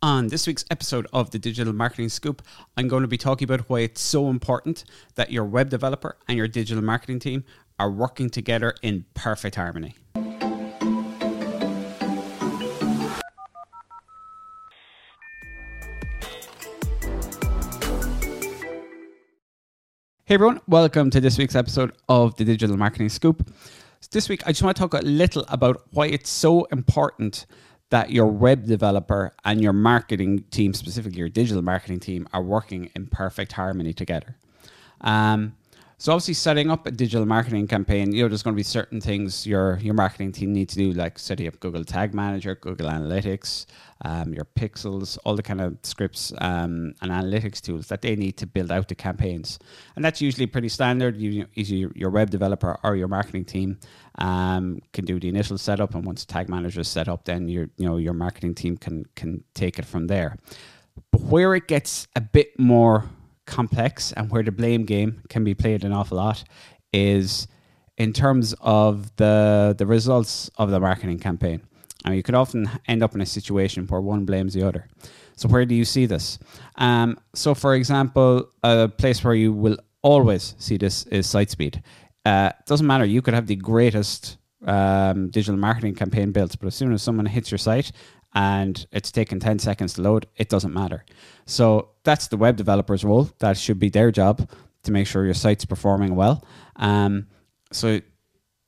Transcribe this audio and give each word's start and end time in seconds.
On 0.00 0.28
this 0.28 0.46
week's 0.46 0.64
episode 0.70 1.08
of 1.12 1.32
the 1.32 1.40
Digital 1.40 1.72
Marketing 1.72 2.08
Scoop, 2.08 2.40
I'm 2.76 2.86
going 2.86 3.02
to 3.02 3.08
be 3.08 3.18
talking 3.18 3.46
about 3.46 3.68
why 3.68 3.80
it's 3.80 4.00
so 4.00 4.28
important 4.28 4.84
that 5.16 5.32
your 5.32 5.44
web 5.44 5.70
developer 5.70 6.16
and 6.28 6.38
your 6.38 6.46
digital 6.46 6.84
marketing 6.84 7.18
team 7.18 7.42
are 7.80 7.90
working 7.90 8.30
together 8.30 8.76
in 8.80 9.06
perfect 9.14 9.56
harmony. 9.56 9.96
Hey 20.24 20.34
everyone, 20.34 20.60
welcome 20.68 21.10
to 21.10 21.20
this 21.20 21.36
week's 21.38 21.56
episode 21.56 21.90
of 22.08 22.36
the 22.36 22.44
Digital 22.44 22.76
Marketing 22.76 23.08
Scoop. 23.08 23.50
This 24.12 24.28
week, 24.28 24.46
I 24.46 24.52
just 24.52 24.62
want 24.62 24.76
to 24.76 24.80
talk 24.80 24.94
a 24.94 25.04
little 25.04 25.44
about 25.48 25.82
why 25.90 26.06
it's 26.06 26.30
so 26.30 26.66
important 26.66 27.46
that 27.90 28.10
your 28.10 28.26
web 28.26 28.66
developer 28.66 29.32
and 29.44 29.62
your 29.62 29.72
marketing 29.72 30.44
team, 30.50 30.74
specifically 30.74 31.18
your 31.18 31.28
digital 31.28 31.62
marketing 31.62 32.00
team, 32.00 32.28
are 32.32 32.42
working 32.42 32.90
in 32.94 33.06
perfect 33.06 33.52
harmony 33.52 33.92
together. 33.92 34.36
Um, 35.00 35.54
so 36.00 36.12
obviously, 36.12 36.34
setting 36.34 36.70
up 36.70 36.86
a 36.86 36.92
digital 36.92 37.26
marketing 37.26 37.66
campaign, 37.66 38.12
you 38.12 38.22
know, 38.22 38.28
there's 38.28 38.44
going 38.44 38.54
to 38.54 38.56
be 38.56 38.62
certain 38.62 39.00
things 39.00 39.44
your 39.44 39.78
your 39.78 39.94
marketing 39.94 40.30
team 40.30 40.52
need 40.52 40.68
to 40.68 40.76
do, 40.76 40.92
like 40.92 41.18
setting 41.18 41.48
up 41.48 41.58
Google 41.58 41.84
Tag 41.84 42.14
Manager, 42.14 42.54
Google 42.54 42.88
Analytics, 42.88 43.66
um, 44.04 44.32
your 44.32 44.44
pixels, 44.44 45.18
all 45.24 45.34
the 45.34 45.42
kind 45.42 45.60
of 45.60 45.76
scripts 45.82 46.32
um, 46.38 46.94
and 47.02 47.10
analytics 47.10 47.60
tools 47.60 47.88
that 47.88 48.00
they 48.02 48.14
need 48.14 48.36
to 48.36 48.46
build 48.46 48.70
out 48.70 48.86
the 48.86 48.94
campaigns, 48.94 49.58
and 49.96 50.04
that's 50.04 50.20
usually 50.20 50.46
pretty 50.46 50.68
standard. 50.68 51.16
You, 51.16 51.46
you 51.54 51.92
your 51.96 52.10
web 52.10 52.30
developer 52.30 52.78
or 52.84 52.94
your 52.94 53.08
marketing 53.08 53.44
team 53.44 53.80
um, 54.18 54.80
can 54.92 55.04
do 55.04 55.18
the 55.18 55.28
initial 55.28 55.58
setup, 55.58 55.96
and 55.96 56.04
once 56.04 56.24
Tag 56.24 56.48
Manager 56.48 56.82
is 56.82 56.88
set 56.88 57.08
up, 57.08 57.24
then 57.24 57.48
your 57.48 57.70
you 57.76 57.86
know 57.86 57.96
your 57.96 58.14
marketing 58.14 58.54
team 58.54 58.76
can 58.76 59.04
can 59.16 59.42
take 59.52 59.80
it 59.80 59.84
from 59.84 60.06
there. 60.06 60.36
But 61.10 61.22
where 61.22 61.56
it 61.56 61.66
gets 61.66 62.06
a 62.14 62.20
bit 62.20 62.56
more 62.56 63.10
complex 63.48 64.12
and 64.12 64.30
where 64.30 64.42
the 64.42 64.52
blame 64.52 64.84
game 64.84 65.22
can 65.28 65.42
be 65.44 65.54
played 65.54 65.84
an 65.84 65.92
awful 65.92 66.18
lot 66.18 66.44
is 66.92 67.48
in 67.96 68.12
terms 68.12 68.54
of 68.60 69.14
the 69.16 69.74
the 69.76 69.86
results 69.86 70.50
of 70.56 70.70
the 70.70 70.80
marketing 70.80 71.18
campaign. 71.18 71.60
And 72.04 72.14
you 72.14 72.22
could 72.22 72.36
often 72.36 72.70
end 72.86 73.02
up 73.02 73.14
in 73.14 73.20
a 73.20 73.26
situation 73.26 73.86
where 73.86 74.00
one 74.00 74.24
blames 74.24 74.54
the 74.54 74.62
other. 74.62 74.86
So 75.34 75.48
where 75.48 75.66
do 75.66 75.74
you 75.74 75.84
see 75.84 76.06
this? 76.06 76.38
Um, 76.76 77.18
so 77.34 77.54
for 77.54 77.74
example, 77.74 78.48
a 78.62 78.88
place 78.88 79.22
where 79.24 79.34
you 79.34 79.52
will 79.52 79.78
always 80.02 80.54
see 80.58 80.76
this 80.76 81.06
is 81.06 81.26
site 81.26 81.50
speed. 81.50 81.82
Uh, 82.24 82.50
doesn't 82.66 82.86
matter. 82.86 83.04
You 83.04 83.22
could 83.22 83.34
have 83.34 83.46
the 83.46 83.56
greatest 83.56 84.38
um, 84.66 85.30
digital 85.30 85.56
marketing 85.56 85.94
campaign 85.94 86.32
built, 86.32 86.58
but 86.58 86.66
as 86.66 86.74
soon 86.74 86.92
as 86.92 87.02
someone 87.02 87.26
hits 87.26 87.50
your 87.50 87.58
site 87.58 87.92
and 88.34 88.86
it's 88.92 89.10
taken 89.10 89.40
10 89.40 89.58
seconds 89.58 89.94
to 89.94 90.02
load, 90.02 90.26
it 90.36 90.48
doesn't 90.48 90.72
matter. 90.72 91.04
So 91.46 91.90
that's 92.04 92.28
the 92.28 92.36
web 92.36 92.56
developer's 92.56 93.04
role. 93.04 93.30
That 93.38 93.56
should 93.56 93.78
be 93.78 93.88
their 93.88 94.10
job 94.10 94.48
to 94.84 94.92
make 94.92 95.06
sure 95.06 95.24
your 95.24 95.34
site's 95.34 95.64
performing 95.64 96.14
well. 96.14 96.44
Um, 96.76 97.26
so 97.72 98.00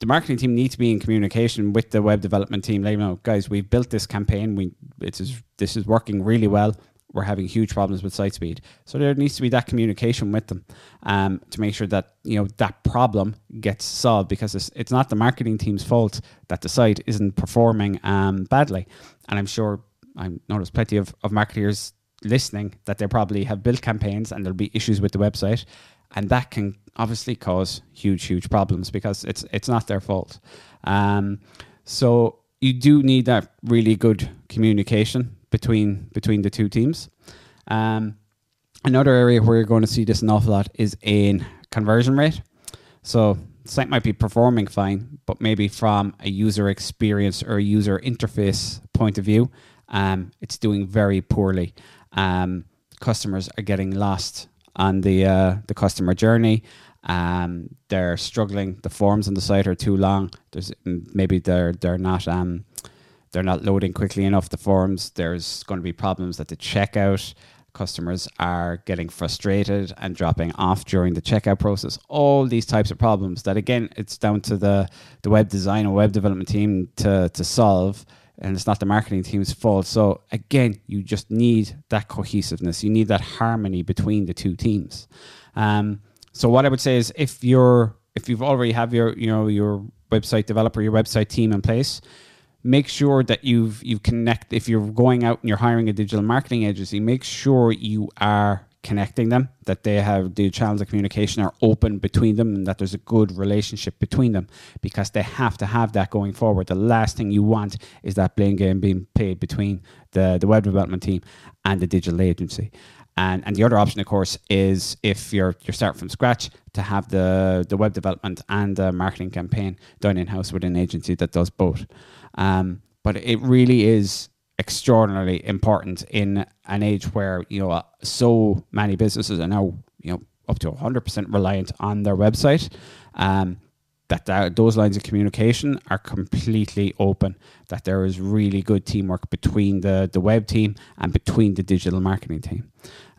the 0.01 0.07
marketing 0.07 0.39
team 0.39 0.55
needs 0.55 0.75
to 0.75 0.79
be 0.79 0.91
in 0.91 0.99
communication 0.99 1.73
with 1.73 1.91
the 1.91 2.03
web 2.03 2.21
development 2.21 2.65
team. 2.65 2.83
Let 2.83 2.93
you 2.93 2.97
know, 2.97 3.21
guys, 3.23 3.49
we've 3.49 3.69
built 3.69 3.91
this 3.91 4.07
campaign. 4.07 4.57
We 4.57 4.73
it's 5.01 5.43
this 5.59 5.77
is 5.77 5.87
working 5.87 6.25
really 6.25 6.47
well. 6.47 6.75
We're 7.13 7.25
having 7.25 7.47
huge 7.47 7.75
problems 7.75 8.03
with 8.03 8.15
site 8.15 8.35
speed. 8.35 8.61
So 8.85 8.97
there 8.97 9.15
needs 9.15 9.35
to 9.37 9.43
be 9.43 9.49
that 9.51 9.67
communication 9.67 10.31
with 10.31 10.47
them 10.47 10.65
um, 11.03 11.41
to 11.51 11.61
make 11.61 11.75
sure 11.75 11.87
that 11.89 12.15
you 12.25 12.39
know 12.39 12.49
that 12.57 12.83
problem 12.83 13.37
gets 13.61 13.85
solved 13.85 14.29
because 14.29 14.55
it's, 14.55 14.71
it's 14.75 14.93
not 14.93 15.11
the 15.11 15.17
marketing 15.17 15.59
team's 15.59 15.85
fault 15.85 16.21
that 16.49 16.63
the 16.63 16.69
site 16.69 17.01
isn't 17.07 17.37
performing 17.37 18.01
um, 18.03 18.45
badly. 18.45 18.87
And 19.31 19.39
I'm 19.39 19.47
sure 19.47 19.81
I 20.17 20.29
know 20.29 20.57
there's 20.57 20.71
plenty 20.71 20.99
of, 20.99 21.15
of 21.23 21.33
marketers 21.33 21.95
listening 22.23 22.75
that 22.85 22.99
they 22.99 23.07
probably 23.07 23.45
have 23.45 23.63
built 23.63 23.81
campaigns 23.81 24.31
and 24.33 24.45
there'll 24.45 24.57
be 24.57 24.71
issues 24.75 25.01
with 25.01 25.13
the 25.13 25.19
website. 25.19 25.65
And 26.15 26.29
that 26.29 26.51
can 26.51 26.77
obviously 26.97 27.37
cause 27.37 27.83
huge 27.93 28.25
huge 28.25 28.51
problems 28.51 28.91
because 28.91 29.25
it's 29.25 29.45
it's 29.53 29.69
not 29.69 29.87
their 29.87 30.01
fault. 30.01 30.41
Um, 30.85 31.41
so 31.85 32.41
you 32.61 32.73
do 32.73 33.03
need 33.03 33.27
that 33.27 33.55
really 33.63 33.97
good 33.97 34.29
communication 34.49 35.37
between 35.51 36.11
between 36.13 36.43
the 36.43 36.51
two 36.51 36.69
teams. 36.69 37.09
Um, 37.69 38.17
another 38.85 39.15
area 39.15 39.41
where 39.41 39.57
you're 39.57 39.67
going 39.67 39.83
to 39.83 39.87
see 39.87 40.05
this 40.05 40.23
an 40.23 40.31
awful 40.31 40.53
lot 40.53 40.69
is 40.75 40.97
in 41.03 41.47
conversion 41.71 42.17
rate. 42.17 42.43
So 43.03 43.39
site 43.65 43.89
might 43.89 44.03
be 44.03 44.13
performing 44.13 44.67
fine 44.67 45.19
but 45.27 45.41
maybe 45.41 45.69
from 45.69 46.15
a 46.21 46.31
user 46.31 46.69
experience 46.69 47.43
or 47.43 47.57
a 47.57 47.63
user 47.63 47.99
interface 48.01 48.81
point 48.93 49.19
of 49.19 49.25
view 49.25 49.51
um, 49.89 50.31
it's 50.41 50.59
doing 50.59 50.87
very 50.87 51.21
poorly 51.21 51.75
um, 52.13 52.65
customers 53.01 53.49
are 53.59 53.63
getting 53.63 53.91
lost 53.91 54.49
on 54.77 55.01
the 55.01 55.27
uh, 55.27 55.57
the 55.67 55.75
customer 55.75 56.15
journey. 56.15 56.63
Um, 57.05 57.71
they're 57.89 58.17
struggling. 58.17 58.79
The 58.83 58.91
forms 58.91 59.27
on 59.27 59.35
the 59.35 59.41
site 59.41 59.67
are 59.67 59.75
too 59.75 59.97
long. 59.97 60.31
There's 60.53 60.73
maybe 60.85 61.39
they're 61.39 61.73
they're 61.73 61.99
not 61.99 62.29
um, 62.29 62.65
they're 63.33 63.43
not 63.43 63.65
loading 63.65 63.93
quickly 63.93 64.25
enough. 64.25 64.49
The 64.49 64.57
forms. 64.57 65.11
There's 65.11 65.63
going 65.65 65.79
to 65.79 65.83
be 65.83 65.93
problems 65.93 66.39
at 66.41 66.49
the 66.49 66.57
checkout. 66.57 67.35
Customers 67.73 68.29
are 68.39 68.79
getting 68.87 69.09
frustrated 69.09 69.93
and 69.99 70.15
dropping 70.15 70.53
off 70.53 70.85
during 70.85 71.15
the 71.15 71.23
checkout 71.23 71.59
process. 71.59 71.99
All 72.09 72.47
these 72.47 72.67
types 72.67 72.91
of 72.91 72.99
problems 72.99 73.43
that 73.45 73.57
again, 73.57 73.91
it's 73.97 74.19
down 74.19 74.41
to 74.43 74.57
the 74.57 74.89
the 75.23 75.31
web 75.31 75.49
design 75.49 75.87
and 75.87 75.95
web 75.95 76.13
development 76.13 76.49
team 76.49 76.89
to 76.97 77.31
to 77.33 77.45
solve 77.45 78.05
and 78.41 78.57
it's 78.57 78.67
not 78.67 78.81
the 78.81 78.87
marketing 78.87 79.23
team's 79.23 79.53
fault. 79.53 79.87
So 79.87 80.23
again, 80.33 80.81
you 80.87 81.03
just 81.03 81.31
need 81.31 81.77
that 81.91 82.09
cohesiveness. 82.09 82.83
You 82.83 82.91
need 82.91 83.09
that 83.09 83.21
harmony 83.21 83.83
between 83.83 84.27
the 84.27 84.35
two 84.35 84.57
teams. 84.57 85.09
Um, 85.55 86.01
so 86.33 86.49
what 86.49 86.65
I 86.65 86.69
would 86.69 86.81
say 86.81 86.97
is, 86.97 87.13
if 87.17 87.45
you're 87.45 87.97
if 88.15 88.29
you've 88.29 88.43
already 88.43 88.73
have 88.73 88.95
your 88.95 89.17
you 89.17 89.27
know 89.27 89.47
your 89.47 89.85
website 90.11 90.47
developer, 90.47 90.81
your 90.81 90.93
website 90.93 91.29
team 91.29 91.53
in 91.53 91.61
place, 91.61 92.01
make 92.63 92.89
sure 92.89 93.23
that 93.23 93.45
you've 93.45 93.83
you 93.83 93.99
connect. 93.99 94.53
If 94.53 94.69
you're 94.69 94.87
going 94.91 95.25
out 95.25 95.41
and 95.41 95.49
you're 95.49 95.59
hiring 95.59 95.89
a 95.89 95.93
digital 95.93 96.25
marketing 96.25 96.65
agency, 96.65 97.01
make 97.01 97.25
sure 97.25 97.73
you 97.73 98.09
are 98.19 98.67
connecting 98.83 99.29
them, 99.29 99.49
that 99.67 99.83
they 99.83 100.01
have 100.01 100.35
the 100.35 100.51
channels 100.51 100.81
of 100.81 100.89
communication 100.89 101.43
are 101.43 101.53
open 101.61 101.99
between 101.99 102.37
them, 102.37 102.55
and 102.55 102.67
that 102.67 102.79
there's 102.79 102.95
a 102.95 102.99
good 102.99 103.37
relationship 103.37 103.99
between 103.99 104.33
them 104.33 104.47
because 104.81 105.11
they 105.11 105.23
have 105.23 105.59
to 105.59 105.67
have 105.67 105.93
that 105.93 106.11
going 106.11 106.33
forward. 106.33 106.67
The 106.67 106.75
last 106.75 107.17
thing 107.17 107.31
you 107.31 107.43
want 107.43 107.77
is 108.03 108.15
that 108.15 108.37
blame 108.37 108.57
game 108.57 108.81
being 108.81 109.07
played 109.15 109.39
between 109.39 109.83
the, 110.13 110.39
the 110.41 110.47
web 110.47 110.65
development 110.65 111.03
team 111.03 111.21
and 111.65 111.81
the 111.81 111.87
digital 111.87 112.21
agency. 112.23 112.71
And, 113.17 113.47
and 113.47 113.55
the 113.55 113.65
other 113.65 113.77
option, 113.77 114.01
of 114.01 114.07
course, 114.07 114.39
is 114.49 114.97
if 115.03 115.31
you're 115.33 115.55
you're 115.65 115.75
starting 115.75 115.99
from 115.99 116.09
scratch 116.09 116.49
to 116.73 116.81
have 116.81 117.09
the, 117.11 117.67
the 117.69 117.77
web 117.77 117.93
development 117.93 118.41
and 118.49 118.77
the 118.77 118.93
marketing 118.93 119.31
campaign 119.31 119.77
done 120.01 120.17
in 120.17 120.29
house 120.29 120.53
with 120.55 120.65
an 120.65 120.75
agency 120.75 121.15
that 121.17 121.33
does 121.33 121.51
both. 121.51 121.85
Um, 122.37 122.81
but 123.03 123.19
it 123.19 123.39
really 123.41 123.85
is 123.85 124.30
extraordinarily 124.61 125.45
important 125.47 126.05
in 126.11 126.47
an 126.69 126.83
age 126.83 127.07
where 127.15 127.43
you 127.49 127.59
know 127.59 127.83
so 128.03 128.63
many 128.71 128.95
businesses 128.95 129.41
are 129.41 129.49
now 129.49 129.75
you 130.03 130.13
know 130.13 130.23
up 130.49 130.59
to 130.59 130.71
100% 130.71 131.33
reliant 131.33 131.73
on 131.81 132.03
their 132.03 132.17
website 132.17 132.69
um, 133.15 133.57
that, 134.09 134.57
those 134.57 134.77
lines 134.77 134.97
of 134.97 135.05
communication 135.05 135.79
are 135.89 135.99
completely 135.99 136.93
open 136.99 137.37
that 137.69 137.85
there 137.85 138.05
is 138.05 138.21
really 138.21 138.61
good 138.61 138.85
teamwork 138.85 139.31
between 139.31 139.81
the 139.81 140.11
the 140.13 140.21
web 140.21 140.47
team 140.47 140.75
and 140.99 141.13
between 141.13 141.55
the 141.55 141.63
digital 141.63 142.01
marketing 142.01 142.41
team. 142.41 142.71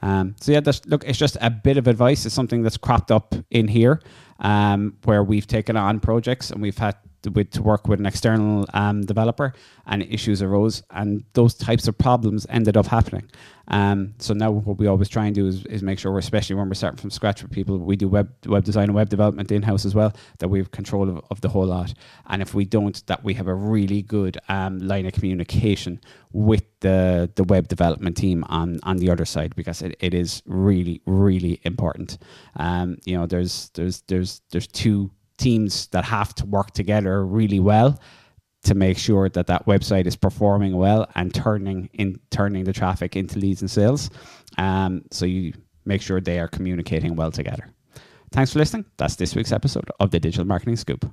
Um, 0.01 0.35
so 0.39 0.51
yeah 0.51 0.59
that's, 0.59 0.85
look 0.85 1.03
it's 1.05 1.17
just 1.17 1.37
a 1.41 1.49
bit 1.49 1.77
of 1.77 1.87
advice. 1.87 2.25
It's 2.25 2.35
something 2.35 2.61
that's 2.61 2.77
cropped 2.77 3.09
up 3.09 3.33
in 3.49 3.67
here 3.69 4.01
um, 4.39 4.97
where 5.05 5.23
we've 5.23 5.47
taken 5.47 5.77
on 5.77 5.99
projects 5.99 6.51
and 6.51 6.61
we've 6.61 6.77
had 6.77 6.95
with 7.29 7.51
to 7.51 7.61
work 7.61 7.87
with 7.87 7.99
an 7.99 8.05
external 8.05 8.65
um, 8.73 9.01
developer, 9.01 9.53
and 9.85 10.03
issues 10.03 10.41
arose, 10.41 10.83
and 10.91 11.23
those 11.33 11.53
types 11.53 11.87
of 11.87 11.97
problems 11.97 12.45
ended 12.49 12.77
up 12.77 12.87
happening. 12.87 13.29
Um, 13.67 14.13
so 14.17 14.33
now 14.33 14.51
what 14.51 14.77
we 14.77 14.87
always 14.87 15.07
try 15.07 15.25
and 15.27 15.35
do 15.35 15.47
is, 15.47 15.65
is 15.65 15.81
make 15.81 15.97
sure, 15.97 16.17
especially 16.17 16.55
when 16.55 16.67
we're 16.67 16.73
starting 16.73 16.97
from 16.97 17.09
scratch 17.09 17.41
with 17.41 17.51
people, 17.51 17.77
we 17.77 17.95
do 17.95 18.09
web 18.09 18.29
web 18.45 18.63
design 18.63 18.85
and 18.85 18.95
web 18.95 19.09
development 19.09 19.51
in 19.51 19.61
house 19.61 19.85
as 19.85 19.95
well, 19.95 20.13
that 20.39 20.49
we 20.49 20.59
have 20.59 20.71
control 20.71 21.09
of, 21.09 21.23
of 21.31 21.41
the 21.41 21.49
whole 21.49 21.65
lot. 21.65 21.93
And 22.27 22.41
if 22.41 22.53
we 22.53 22.65
don't, 22.65 23.05
that 23.07 23.23
we 23.23 23.33
have 23.35 23.47
a 23.47 23.55
really 23.55 24.01
good 24.01 24.37
um, 24.49 24.79
line 24.79 25.05
of 25.05 25.13
communication 25.13 26.01
with 26.33 26.63
the 26.81 27.29
the 27.35 27.43
web 27.43 27.67
development 27.67 28.17
team 28.17 28.43
on 28.49 28.79
on 28.83 28.97
the 28.97 29.09
other 29.09 29.25
side 29.25 29.55
because 29.55 29.81
it, 29.81 29.95
it 29.99 30.13
is 30.13 30.41
really 30.45 31.01
really 31.05 31.61
important. 31.63 32.17
Um, 32.57 32.97
you 33.05 33.17
know, 33.17 33.25
there's 33.25 33.69
there's 33.73 34.01
there's 34.07 34.41
there's 34.51 34.67
two 34.67 35.11
teams 35.41 35.87
that 35.87 36.05
have 36.05 36.33
to 36.35 36.45
work 36.45 36.71
together 36.71 37.25
really 37.25 37.59
well 37.59 37.99
to 38.63 38.75
make 38.75 38.97
sure 38.97 39.27
that 39.29 39.47
that 39.47 39.65
website 39.65 40.05
is 40.05 40.15
performing 40.15 40.77
well 40.77 41.09
and 41.15 41.33
turning 41.33 41.89
in 41.93 42.19
turning 42.29 42.63
the 42.63 42.73
traffic 42.73 43.15
into 43.15 43.39
leads 43.39 43.61
and 43.61 43.71
sales. 43.71 44.09
Um, 44.57 45.03
so 45.11 45.25
you 45.25 45.53
make 45.85 46.01
sure 46.01 46.21
they 46.21 46.39
are 46.39 46.47
communicating 46.47 47.15
well 47.15 47.31
together. 47.31 47.67
Thanks 48.31 48.53
for 48.53 48.59
listening. 48.59 48.85
That's 48.97 49.15
this 49.15 49.35
week's 49.35 49.51
episode 49.51 49.89
of 49.99 50.11
the 50.11 50.19
Digital 50.19 50.45
Marketing 50.45 50.77
Scoop. 50.77 51.05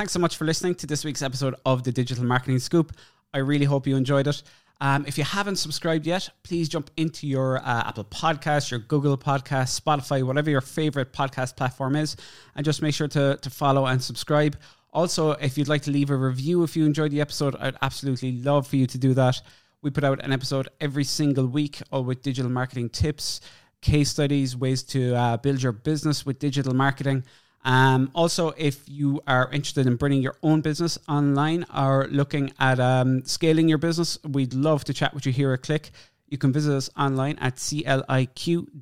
Thanks 0.00 0.14
so 0.14 0.18
much 0.18 0.38
for 0.38 0.46
listening 0.46 0.74
to 0.76 0.86
this 0.86 1.04
week's 1.04 1.20
episode 1.20 1.54
of 1.66 1.82
the 1.82 1.92
Digital 1.92 2.24
Marketing 2.24 2.58
Scoop. 2.58 2.96
I 3.34 3.38
really 3.40 3.66
hope 3.66 3.86
you 3.86 3.96
enjoyed 3.96 4.26
it. 4.28 4.42
Um, 4.80 5.04
if 5.06 5.18
you 5.18 5.24
haven't 5.24 5.56
subscribed 5.56 6.06
yet, 6.06 6.26
please 6.42 6.70
jump 6.70 6.90
into 6.96 7.26
your 7.26 7.58
uh, 7.58 7.82
Apple 7.86 8.04
Podcast, 8.04 8.70
your 8.70 8.80
Google 8.80 9.18
Podcast, 9.18 9.78
Spotify, 9.78 10.22
whatever 10.22 10.48
your 10.48 10.62
favorite 10.62 11.12
podcast 11.12 11.54
platform 11.54 11.96
is, 11.96 12.16
and 12.56 12.64
just 12.64 12.80
make 12.80 12.94
sure 12.94 13.08
to, 13.08 13.38
to 13.42 13.50
follow 13.50 13.84
and 13.84 14.02
subscribe. 14.02 14.56
Also, 14.94 15.32
if 15.32 15.58
you'd 15.58 15.68
like 15.68 15.82
to 15.82 15.90
leave 15.90 16.08
a 16.08 16.16
review 16.16 16.62
if 16.62 16.78
you 16.78 16.86
enjoyed 16.86 17.10
the 17.10 17.20
episode, 17.20 17.54
I'd 17.60 17.76
absolutely 17.82 18.40
love 18.40 18.66
for 18.66 18.76
you 18.76 18.86
to 18.86 18.96
do 18.96 19.12
that. 19.12 19.42
We 19.82 19.90
put 19.90 20.04
out 20.04 20.24
an 20.24 20.32
episode 20.32 20.70
every 20.80 21.04
single 21.04 21.46
week, 21.46 21.82
all 21.92 22.04
with 22.04 22.22
digital 22.22 22.50
marketing 22.50 22.88
tips, 22.88 23.42
case 23.82 24.08
studies, 24.08 24.56
ways 24.56 24.82
to 24.84 25.14
uh, 25.14 25.36
build 25.36 25.62
your 25.62 25.72
business 25.72 26.24
with 26.24 26.38
digital 26.38 26.72
marketing. 26.72 27.22
Um, 27.64 28.10
also, 28.14 28.52
if 28.56 28.88
you 28.88 29.20
are 29.26 29.50
interested 29.52 29.86
in 29.86 29.96
bringing 29.96 30.22
your 30.22 30.36
own 30.42 30.60
business 30.62 30.98
online 31.08 31.66
or 31.74 32.08
looking 32.10 32.52
at 32.58 32.80
um, 32.80 33.24
scaling 33.24 33.68
your 33.68 33.78
business, 33.78 34.18
we'd 34.26 34.54
love 34.54 34.84
to 34.84 34.94
chat 34.94 35.12
with 35.14 35.26
you 35.26 35.32
here 35.32 35.52
at 35.52 35.62
CLIQ. 35.62 35.90
You 36.28 36.38
can 36.38 36.52
visit 36.52 36.74
us 36.74 36.88
online 36.96 37.36
at 37.38 37.56
cliq.ie. 37.56 38.74